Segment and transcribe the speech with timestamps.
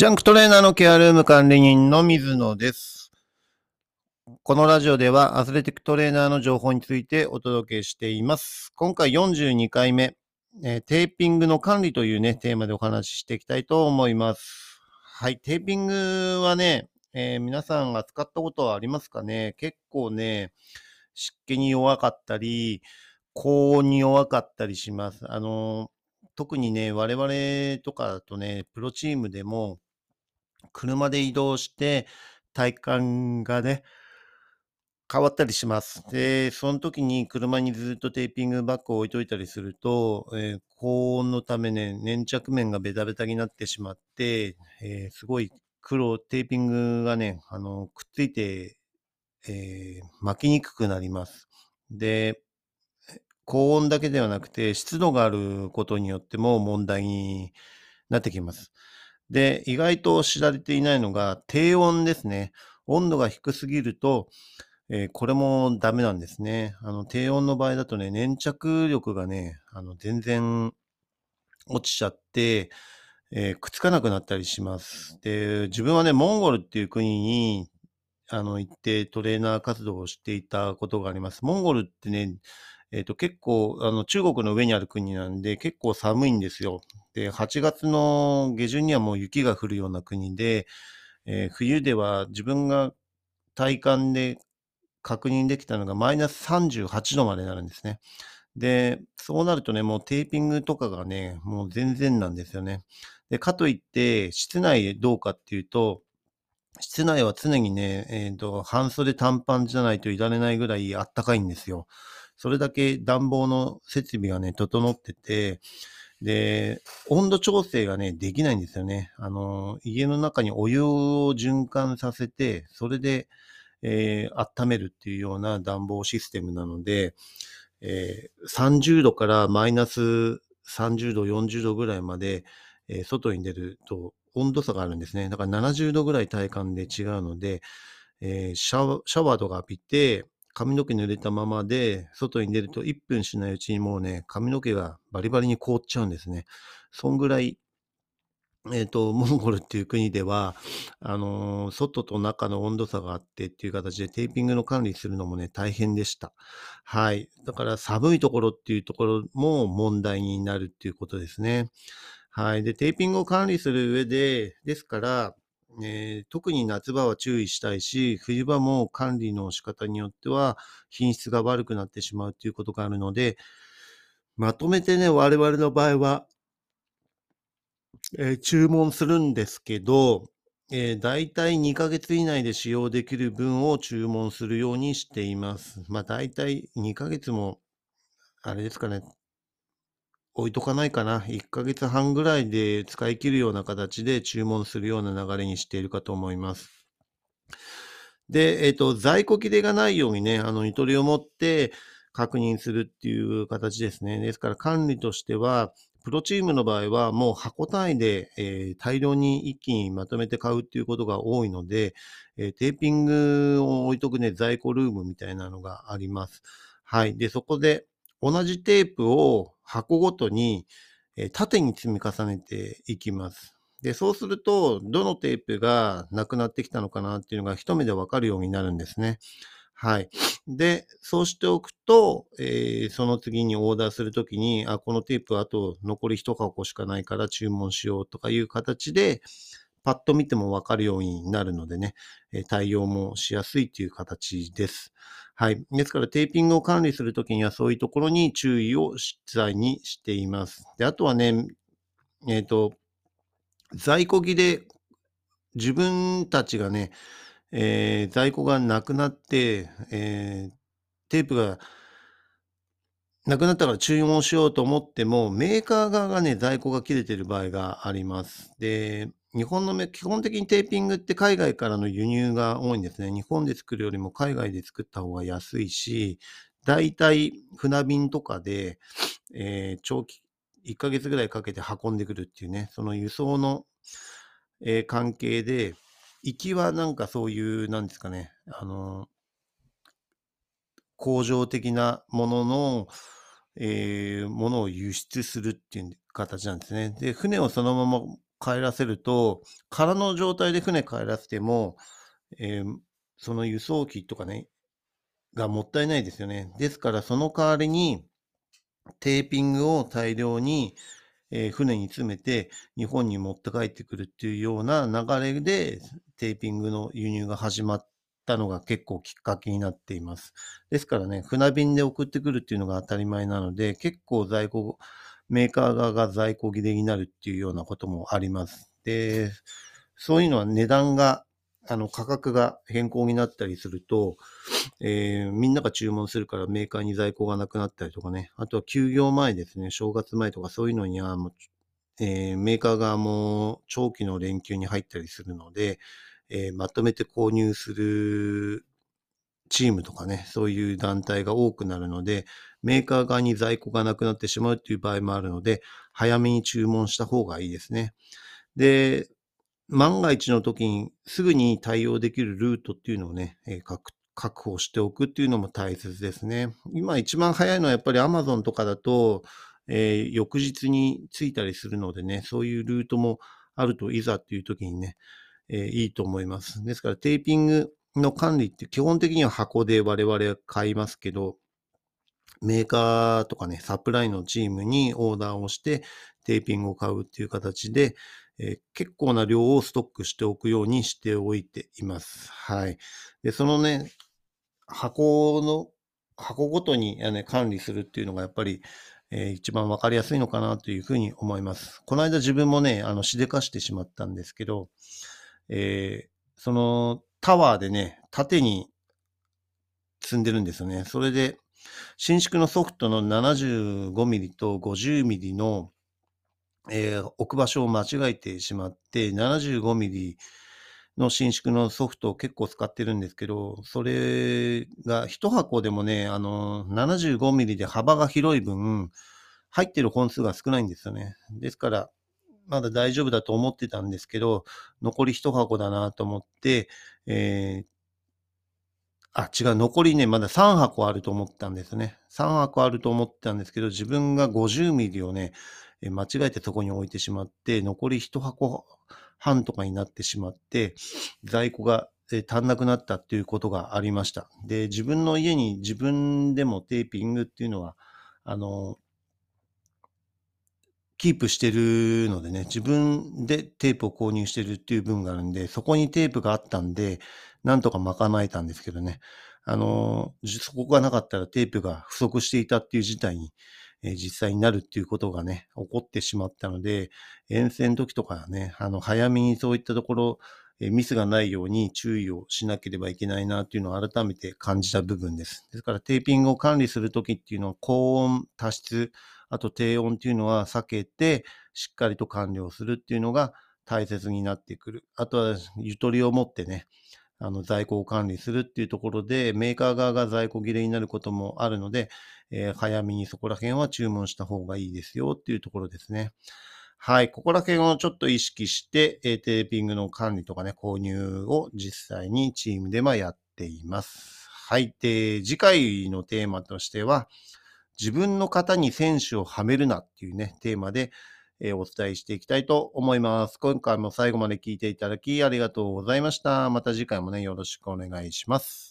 [0.00, 3.12] ジャンクトレーナーのケアルーム管理人の水野です。
[4.42, 8.72] このラジオではアスレティックトレーナーの情報についてお届けしています。
[8.76, 10.16] 今回42回目、
[10.64, 14.80] えーテーピングの管理というね、テーマでお話ししていきたいと思います。
[15.04, 19.54] はい、テーピングはね、えー皆さんが使ったことはありますかね？
[19.58, 20.54] 結構ね、
[21.12, 22.80] 湿気に弱かったり、
[23.34, 25.30] 高温に弱かったりします。
[25.30, 25.90] あのー
[26.36, 29.78] 特にね、我々とかだとね、プロチームでも、
[30.72, 32.06] 車で移動して、
[32.52, 33.82] 体感がね、
[35.12, 36.04] 変わったりします。
[36.10, 45.50] で、その時に車にずっとテーピングバッグを置いといたりすると、えー高温のためね、粘着面がベタベタになってしまって、えーすごい
[45.82, 48.78] 黒、テーピングがね、あの、くっついて、
[49.48, 51.48] えー巻きにくくなります。
[51.90, 52.42] で、
[53.44, 57.52] 高温だけではなくて、湿度があることによっても問題に
[58.10, 58.72] なってきます。
[59.30, 62.52] で、意外と知られていないのが、低温ですね。
[62.86, 64.28] 温度が低すぎると、
[64.90, 66.74] えーこれもダメなんですね。
[66.82, 70.72] あの、低温の場合だとね、粘着力がね、あの、全然
[71.68, 72.70] 落ちちゃって、
[73.32, 75.18] えーくっつかなくなったりします。
[75.22, 77.68] で、自分はね、モンゴルっていう国に、
[78.28, 81.44] あの、行ってトレーナー活動をしていたことがあります。
[81.44, 82.36] モンゴルってね、
[82.92, 86.80] えっ、と、結構、あの、中国の上にある国なんで、結構寒いんですよ。
[87.14, 90.66] で、8月の下旬にはもう雪が降るような国で、
[91.26, 92.92] えー冬では自分が
[93.54, 94.38] 体感で
[95.02, 98.00] 確認できたのがマイナス38度までなるんですね。
[98.56, 102.82] で、そうなるとね、もうテーピングとかがね、もう全然なんですよね。
[103.30, 106.02] で、かといって、室内どうかっていうと、
[106.80, 111.86] 室内は常にね、えっ、と、半袖短パンじゃないといられないぐらいあったかいんですよ。
[112.40, 115.60] それだけ暖房の設備がね、整ってて、
[116.22, 119.10] で、温度調整がね、できないんですよね。
[119.18, 123.28] あの、家の中にお湯を循環させて、それで、
[123.82, 127.14] えー温めるっていうような暖房システムなので、
[127.82, 130.00] えー30度からマイナス
[130.64, 132.44] 30度、40度ぐらいまで、
[132.88, 135.28] えー外に出ると温度差があるんですね。
[135.28, 137.62] だから70度ぐらい体感で違うので、
[138.20, 140.24] えーシャワーシャワーとか浴びて、
[140.54, 146.44] 髪の毛濡れたままで、外に出ると1分しないうちにもうね、髪の毛がバリバリに凍っちゃうんですね。
[146.90, 147.58] そんぐらい、
[148.72, 150.54] えっ、と、モンゴルっていう国では、
[151.00, 156.34] あのー外と中の温度差があってっていう形でテーピングの管理するのもね、大変でした。
[156.84, 157.30] はい。
[157.46, 161.70] だから寒いところっていうところも問題になるっていうことですね。
[162.30, 162.62] はい。
[162.62, 165.34] で、テーピングを管理する上で、ですから、
[165.82, 170.56] えー特に夏場は注意したいし、冬場も管理の仕方によっては
[170.90, 173.36] 品質が悪くなってしまうということがあるので、
[174.36, 176.26] まとめてね、我々の場合は、
[178.18, 180.30] えー注文するんですけど、
[180.70, 185.82] えー、大体2ヶ月以内で使用できる分を注文するようにしています。
[185.88, 187.60] まあ大体2ヶ月も、
[188.42, 189.02] あれですかね、
[190.40, 191.20] 置いとかないかな。
[191.20, 196.70] 1ヶ月半ぐらいで使い切るような形で注文するような流れにしているかと思います。
[198.28, 201.72] で、えっ、と、在庫切れがないようにね、あの、ゆとりを持って
[202.12, 204.20] 確認するっていう形ですね。
[204.20, 211.94] ですから管理としては、プロチームの場合はもう箱単位で、えー大量に一気にまとめて買うっていうことが多いので、
[212.38, 216.42] えーテーピングを置いとくね、在庫ルームみたいなのがあります。
[216.84, 217.16] はい。
[217.18, 217.86] で、そこで
[218.22, 220.66] 同じテープを箱ごとに、
[221.32, 223.54] 縦に積み重ねていきます。
[223.82, 229.18] で、そうすると、どのテープがなくなってきたのかなっていうのが一目でわかるようになるんですね。
[229.74, 230.10] はい。
[230.46, 239.22] で、そうしておくと、えーその次にオーダーするときに、あ、このテープあと残り一箱しかないから注文しようとかいう形で、
[239.82, 241.94] パッと見てもわかるようになるのでね、
[242.32, 244.92] え対応もしやすいという形です。
[245.34, 245.64] はい。
[245.70, 250.64] ですから、テーピングを管理するときにはそういうところに注意をし在にしています。
[250.76, 251.46] で、あとはね、
[252.28, 252.72] えっ、と、
[253.74, 254.62] 在庫切れ、
[255.54, 256.90] 自分たちがね、
[257.52, 260.60] えー在庫がなくなって、えー
[261.08, 261.58] テープが
[263.26, 268.52] なくなったから注文しようと思っても、メーカー側がね、在庫が切れてる場合があります。
[268.58, 273.12] で、日本のめ、基本的にテーピングって海外からの輸入が多いんですね。
[273.12, 276.18] 日本で作るよりも海外で作った方が安いし、
[276.66, 278.78] 大体船便とかで、
[279.34, 280.22] えー長期、
[280.64, 283.66] 1ヶ月ぐらいかけて運んでくるっていうね、その輸送の、
[284.62, 285.74] えー関係で、
[286.22, 289.08] 行きはなんかそういう、なんですかね、あの、
[290.96, 292.88] 工場的なものの、
[293.56, 296.96] えーものを輸出するっていう形なんですね。
[297.00, 298.02] で、船をそのまま
[298.40, 301.76] 帰らせると、空の状態で船帰らせても、
[302.38, 302.76] えー
[303.22, 304.48] その輸送機とかね、
[305.34, 306.52] がもったいないですよね。
[306.58, 308.04] ですから、その代わりに、
[309.00, 310.74] テーピングを大量に、
[311.30, 315.80] えー船に詰めて日本に持って帰ってくるっていうような流れで
[316.18, 317.88] テーピングの輸入が始まっ
[318.26, 320.34] たのが結構きっかけになっています。
[320.70, 324.78] ですからね、船便で送ってくるっていうのが当たり前なので、結構在庫、
[325.30, 328.72] メーカー側が在庫切れになるっていうようなこともあります。
[328.84, 329.30] で、
[329.96, 331.24] そういうのは値段が、
[331.68, 334.16] あの価格が変更になったりすると、
[334.80, 341.34] えーみんなが注文するからメーカーに在庫がなくなったりとかね、あとは休業前ですね、正月前とかそういうのにはもう、
[342.04, 345.78] えーメーカー側も長期の連休に入ったりするので、
[346.30, 348.64] えーまとめて購入する
[349.48, 352.24] チームとかね、そういう団体が多くなるので、
[352.62, 355.62] メーカー側に在庫がなくなってしまうっていう場合もあるので、
[355.92, 357.94] 早めに注文した方がいいですね。
[358.56, 359.08] で、
[359.68, 366.54] 万が一の時にすぐに対応できるルートっていうのをね、えー確確保しておくっていうのも大切ですね。
[366.74, 369.22] 今一番早いのはやっぱり Amazon とかだと、
[369.68, 373.18] えー翌日に着いたりするのでね、そういうルートも
[373.54, 374.96] あるといざっていう時にね、
[375.48, 376.62] えーいいと思います。
[376.64, 381.36] ですからテーピングの管理って基本的には箱で我々買いますけど、
[382.42, 385.82] メーカーとかね、サプライのチームにオーダーをして
[386.24, 387.96] テーピングを買うっていう形で、
[388.38, 392.30] えー結構な量をストックしておくようにしておいています。
[392.32, 392.78] はい。
[393.22, 393.92] で、そのね、
[394.66, 395.68] 箱の、
[396.16, 398.62] 箱ごとに、ね、管理するっていうのがやっぱり、
[399.10, 401.82] えー一番わかりやすいのかなというふうに思います。
[401.84, 404.68] この間自分もね、あの、しでかしてしまったんですけど、
[405.48, 406.10] えー
[406.42, 408.70] そのタワーでね、縦に
[410.02, 410.84] 積んでるんですよね。
[410.86, 411.36] それで、
[411.96, 415.72] 伸縮のソフトの 75mm と 50mm の、
[416.70, 420.16] えー置く場所を間違えてしまって、75mm
[420.98, 428.90] の伸縮のソフトを結構使ってるんですけど、それが一箱でもね、あの、75mm で幅が広い分、
[429.50, 431.16] 入ってる本数が少ないんですよね。
[431.32, 431.90] ですから、
[432.46, 434.44] まだ大丈夫だと思ってたんですけど、
[434.82, 436.68] 残り一箱だなと思って、
[437.06, 437.66] えー
[439.12, 441.98] あ、違う、残りね、まだ3箱あると思ったんですね。
[442.10, 445.32] 3箱あると思ったんですけど、自分が50ミリをね、
[445.82, 448.66] 間違えてそこに置いてしまって、残り1箱
[449.18, 450.74] 半とかになってしまって、
[451.24, 451.88] 在庫が
[452.28, 454.28] 足んなくなったっていうことがありました。
[454.46, 457.76] で、自分の家に自分でもテーピングっていうのは、
[458.24, 458.78] あの、
[461.00, 467.00] キープしてるのでね、自分でテープを購入してるっていう分があるんで、そこにテープがあったんで、
[467.42, 469.00] なんとか賄えたんですけどね。
[469.46, 473.32] あの、そこがなかったらテープが不足していたっていう事態に、
[473.82, 476.90] えー実際になるっていうことがね、起こってしまったので、
[477.30, 480.18] 遠征の時とかね、あの、早めにそういったところ、
[480.60, 485.48] えーミスがないように注意をしなければいけないなっていうのを改めて感じた部分です。
[485.50, 488.92] ですから、テーピングを管理するときっていうのは、高温、多湿、
[489.30, 491.24] あと低温っていうのは避けて、
[491.54, 493.32] しっかりと管理をするっていうのが
[493.64, 494.84] 大切になってくる。
[494.96, 496.66] あとは、ゆとりを持ってね、
[497.18, 501.90] あの、在庫を管理するっていうところで、メーカー側が在庫切れになることもあるので、
[502.30, 506.12] えー早めにそこら辺は注文した方がいいですよっていうところですね。
[506.78, 507.10] はい。
[507.10, 514.28] ここら辺をちょっと意識して、えーテーピングの管理とかね、購入を実際にチームでやっています。
[514.48, 514.74] はい。
[514.80, 517.08] で、次回のテーマとしては、
[517.80, 520.92] 自分の型に選手をはめるなっていうね、テーマで、
[521.40, 523.38] えお伝えしていきたいと思います。
[523.38, 526.50] 今回も最後まで聞いていただきありがとうございました。
[526.50, 528.69] また次回もね、よろしくお願いします。